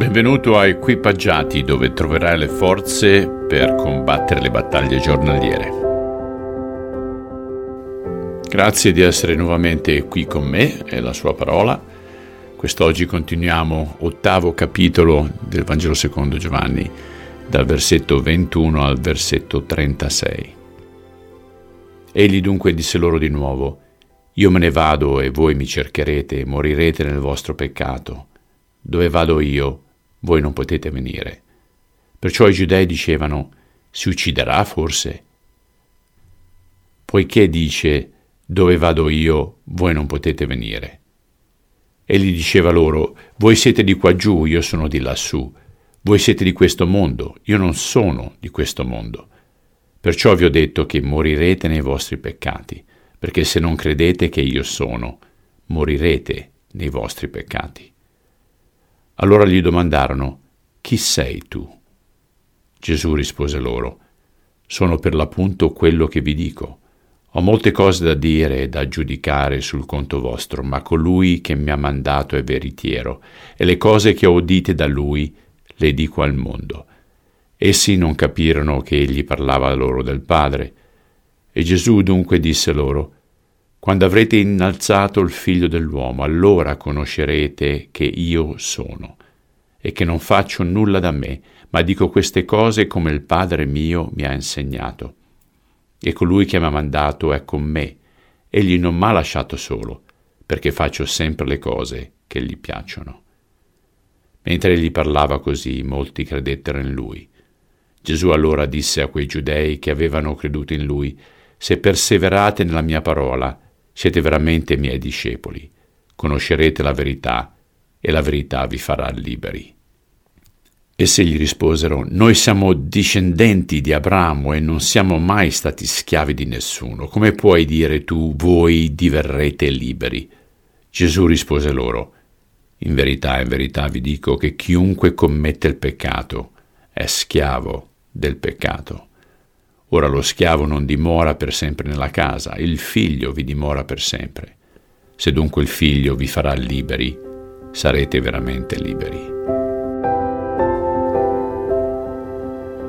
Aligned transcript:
Benvenuto 0.00 0.56
a 0.56 0.66
Equipaggiati 0.66 1.62
dove 1.62 1.92
troverai 1.92 2.38
le 2.38 2.48
forze 2.48 3.28
per 3.28 3.74
combattere 3.74 4.40
le 4.40 4.50
battaglie 4.50 4.98
giornaliere. 4.98 5.70
Grazie 8.48 8.92
di 8.92 9.02
essere 9.02 9.34
nuovamente 9.34 10.04
qui 10.04 10.24
con 10.24 10.44
me 10.44 10.86
e 10.86 11.00
la 11.00 11.12
sua 11.12 11.34
parola. 11.34 11.78
Quest'oggi 12.56 13.04
continuiamo 13.04 13.96
ottavo 13.98 14.54
capitolo 14.54 15.28
del 15.38 15.64
Vangelo 15.64 15.92
secondo 15.92 16.38
Giovanni, 16.38 16.90
dal 17.46 17.66
versetto 17.66 18.22
21 18.22 18.82
al 18.82 18.98
versetto 18.98 19.64
36. 19.64 20.54
Egli 22.12 22.40
dunque 22.40 22.72
disse 22.72 22.96
loro 22.96 23.18
di 23.18 23.28
nuovo, 23.28 23.80
Io 24.32 24.50
me 24.50 24.60
ne 24.60 24.70
vado 24.70 25.20
e 25.20 25.28
voi 25.28 25.54
mi 25.54 25.66
cercherete 25.66 26.40
e 26.40 26.46
morirete 26.46 27.04
nel 27.04 27.18
vostro 27.18 27.54
peccato. 27.54 28.28
Dove 28.80 29.10
vado 29.10 29.40
io, 29.40 29.82
voi 30.20 30.40
non 30.40 30.52
potete 30.52 30.90
venire. 30.90 31.42
Perciò 32.18 32.48
i 32.48 32.52
giudei 32.52 32.86
dicevano, 32.86 33.52
Si 33.90 34.08
ucciderà 34.08 34.62
forse? 34.64 35.24
Poiché 37.04 37.48
dice, 37.48 38.10
Dove 38.44 38.76
vado 38.76 39.08
io, 39.08 39.58
voi 39.64 39.94
non 39.94 40.06
potete 40.06 40.46
venire. 40.46 40.98
Egli 42.04 42.32
diceva 42.32 42.70
loro, 42.70 43.16
Voi 43.36 43.56
siete 43.56 43.82
di 43.84 43.94
qua 43.94 44.14
giù, 44.14 44.44
io 44.44 44.60
sono 44.60 44.88
di 44.88 44.98
lassù. 44.98 45.52
Voi 46.02 46.18
siete 46.18 46.44
di 46.44 46.52
questo 46.52 46.86
mondo, 46.86 47.36
io 47.44 47.56
non 47.56 47.74
sono 47.74 48.36
di 48.38 48.48
questo 48.48 48.84
mondo. 48.84 49.28
Perciò 50.00 50.34
vi 50.34 50.44
ho 50.44 50.50
detto 50.50 50.86
che 50.86 51.00
morirete 51.02 51.68
nei 51.68 51.82
vostri 51.82 52.16
peccati, 52.16 52.82
perché 53.18 53.44
se 53.44 53.60
non 53.60 53.76
credete 53.76 54.30
che 54.30 54.40
io 54.40 54.62
sono, 54.62 55.18
morirete 55.66 56.50
nei 56.72 56.88
vostri 56.88 57.28
peccati. 57.28 57.92
Allora 59.22 59.44
gli 59.44 59.60
domandarono, 59.60 60.40
Chi 60.80 60.96
sei 60.96 61.42
tu? 61.46 61.68
Gesù 62.78 63.14
rispose 63.14 63.58
loro, 63.58 63.98
Sono 64.66 64.98
per 64.98 65.14
l'appunto 65.14 65.72
quello 65.72 66.06
che 66.06 66.20
vi 66.22 66.32
dico. 66.32 66.78
Ho 67.32 67.40
molte 67.40 67.70
cose 67.70 68.04
da 68.04 68.14
dire 68.14 68.62
e 68.62 68.68
da 68.68 68.88
giudicare 68.88 69.60
sul 69.60 69.84
conto 69.84 70.20
vostro, 70.20 70.62
ma 70.62 70.80
colui 70.80 71.40
che 71.40 71.54
mi 71.54 71.70
ha 71.70 71.76
mandato 71.76 72.36
è 72.36 72.42
veritiero, 72.42 73.20
e 73.56 73.64
le 73.64 73.76
cose 73.76 74.14
che 74.14 74.26
ho 74.26 74.32
udite 74.32 74.74
da 74.74 74.86
lui 74.86 75.34
le 75.66 75.92
dico 75.92 76.22
al 76.22 76.34
mondo. 76.34 76.86
Essi 77.56 77.96
non 77.96 78.14
capirono 78.14 78.80
che 78.80 78.96
egli 78.96 79.24
parlava 79.24 79.74
loro 79.74 80.02
del 80.02 80.20
Padre. 80.20 80.74
E 81.52 81.62
Gesù 81.62 82.00
dunque 82.00 82.40
disse 82.40 82.72
loro, 82.72 83.16
Quando 83.80 84.04
avrete 84.04 84.36
innalzato 84.36 85.20
il 85.20 85.30
figlio 85.30 85.66
dell'uomo, 85.66 86.22
allora 86.22 86.76
conoscerete 86.76 87.88
che 87.90 88.04
io 88.04 88.58
sono, 88.58 89.16
e 89.80 89.92
che 89.92 90.04
non 90.04 90.18
faccio 90.18 90.62
nulla 90.62 90.98
da 90.98 91.10
me, 91.10 91.40
ma 91.70 91.80
dico 91.80 92.10
queste 92.10 92.44
cose 92.44 92.86
come 92.86 93.10
il 93.10 93.22
Padre 93.22 93.64
mio 93.64 94.10
mi 94.12 94.24
ha 94.26 94.34
insegnato. 94.34 95.14
E 95.98 96.12
colui 96.12 96.44
che 96.44 96.58
mi 96.58 96.66
ha 96.66 96.70
mandato 96.70 97.32
è 97.32 97.46
con 97.46 97.62
me, 97.62 97.96
egli 98.50 98.78
non 98.78 98.98
m'ha 98.98 99.12
lasciato 99.12 99.56
solo, 99.56 100.02
perché 100.44 100.72
faccio 100.72 101.06
sempre 101.06 101.46
le 101.46 101.58
cose 101.58 102.12
che 102.26 102.42
gli 102.42 102.58
piacciono. 102.58 103.22
Mentre 104.42 104.74
egli 104.74 104.90
parlava 104.90 105.40
così, 105.40 105.82
molti 105.82 106.24
credettero 106.24 106.80
in 106.80 106.92
lui. 106.92 107.26
Gesù 108.02 108.28
allora 108.28 108.66
disse 108.66 109.00
a 109.00 109.06
quei 109.06 109.24
giudei 109.24 109.78
che 109.78 109.90
avevano 109.90 110.34
creduto 110.34 110.74
in 110.74 110.84
lui, 110.84 111.18
Se 111.62 111.76
perseverate 111.76 112.64
nella 112.64 112.80
mia 112.80 113.02
parola, 113.02 113.69
siete 113.92 114.20
veramente 114.20 114.76
miei 114.76 114.98
discepoli, 114.98 115.70
conoscerete 116.14 116.82
la 116.82 116.92
verità 116.92 117.54
e 118.00 118.10
la 118.10 118.22
verità 118.22 118.66
vi 118.66 118.78
farà 118.78 119.10
liberi. 119.10 119.74
Essi 121.00 121.24
gli 121.24 121.38
risposero, 121.38 122.04
Noi 122.06 122.34
siamo 122.34 122.74
discendenti 122.74 123.80
di 123.80 123.94
Abramo 123.94 124.52
e 124.52 124.60
non 124.60 124.80
siamo 124.80 125.18
mai 125.18 125.50
stati 125.50 125.86
schiavi 125.86 126.34
di 126.34 126.44
nessuno. 126.44 127.06
Come 127.06 127.32
puoi 127.32 127.64
dire 127.64 128.04
tu, 128.04 128.34
voi 128.36 128.94
diverrete 128.94 129.70
liberi? 129.70 130.28
Gesù 130.90 131.24
rispose 131.24 131.70
loro, 131.72 132.14
In 132.82 132.94
verità, 132.94 133.40
in 133.40 133.48
verità 133.48 133.88
vi 133.88 134.00
dico 134.00 134.36
che 134.36 134.56
chiunque 134.56 135.14
commette 135.14 135.68
il 135.68 135.76
peccato 135.76 136.52
è 136.92 137.06
schiavo 137.06 137.88
del 138.10 138.36
peccato. 138.36 139.08
Ora 139.92 140.06
lo 140.06 140.22
schiavo 140.22 140.66
non 140.66 140.86
dimora 140.86 141.34
per 141.34 141.52
sempre 141.52 141.88
nella 141.88 142.10
casa, 142.10 142.54
il 142.58 142.78
figlio 142.78 143.32
vi 143.32 143.42
dimora 143.42 143.82
per 143.82 144.00
sempre. 144.00 144.56
Se 145.16 145.32
dunque 145.32 145.62
il 145.62 145.68
figlio 145.68 146.14
vi 146.14 146.28
farà 146.28 146.52
liberi, 146.52 147.18
sarete 147.72 148.20
veramente 148.20 148.76
liberi. 148.80 149.18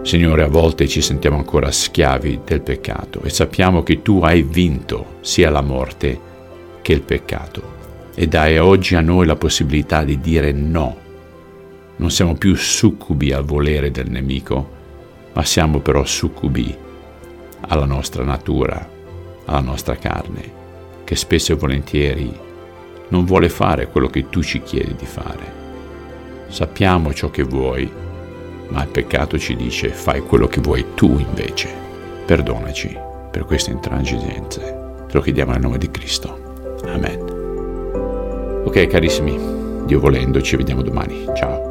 Signore, 0.03 0.44
a 0.44 0.47
volte 0.47 0.88
ci 0.88 1.01
sentiamo 1.01 1.38
ancora 1.38 1.72
schiavi 1.72 2.41
del 2.45 2.62
peccato 2.62 3.23
e 3.23 3.31
sappiamo 3.31 3.81
che 3.81 4.03
tu 4.03 4.19
hai 4.22 4.44
vinto 4.44 5.18
sia 5.22 5.50
la 5.50 5.62
morte 5.62 6.19
che 6.83 6.94
il 6.94 7.01
peccato 7.01 7.79
e 8.13 8.28
dai 8.28 8.59
oggi 8.59 8.94
a 8.94 9.01
noi 9.01 9.25
la 9.25 9.35
possibilità 9.35 10.03
di 10.03 10.19
dire 10.19 10.51
no. 10.51 10.97
Non 11.95 12.12
siamo 12.12 12.35
più 12.35 12.56
succubi 12.56 13.31
al 13.31 13.44
volere 13.44 13.89
del 13.89 14.12
nemico, 14.12 14.69
ma 15.33 15.44
siamo 15.44 15.79
però 15.79 16.06
succubi 16.06 16.89
alla 17.67 17.85
nostra 17.85 18.23
natura, 18.23 18.89
alla 19.45 19.59
nostra 19.59 19.95
carne, 19.95 20.59
che 21.03 21.16
spesso 21.16 21.53
e 21.53 21.55
volentieri 21.55 22.33
non 23.09 23.25
vuole 23.25 23.49
fare 23.49 23.88
quello 23.88 24.07
che 24.07 24.29
tu 24.29 24.41
ci 24.41 24.61
chiedi 24.61 24.95
di 24.95 25.05
fare. 25.05 25.59
Sappiamo 26.47 27.13
ciò 27.13 27.29
che 27.29 27.44
vuoi, 27.44 27.89
ma 28.69 28.83
il 28.83 28.89
peccato 28.89 29.38
ci 29.38 29.55
dice 29.55 29.89
fai 29.89 30.21
quello 30.21 30.47
che 30.47 30.61
vuoi 30.61 30.85
tu 30.95 31.17
invece. 31.17 31.69
Perdonaci 32.25 32.97
per 33.31 33.45
queste 33.45 33.71
intransigenze. 33.71 34.59
Te 35.07 35.13
lo 35.13 35.21
chiediamo 35.21 35.51
nel 35.51 35.61
nome 35.61 35.77
di 35.77 35.89
Cristo. 35.89 36.79
Amen. 36.85 37.19
Ok 38.66 38.88
carissimi, 38.88 39.38
Dio 39.85 40.00
volendo 40.00 40.41
ci 40.41 40.55
vediamo 40.55 40.81
domani. 40.81 41.25
Ciao. 41.35 41.70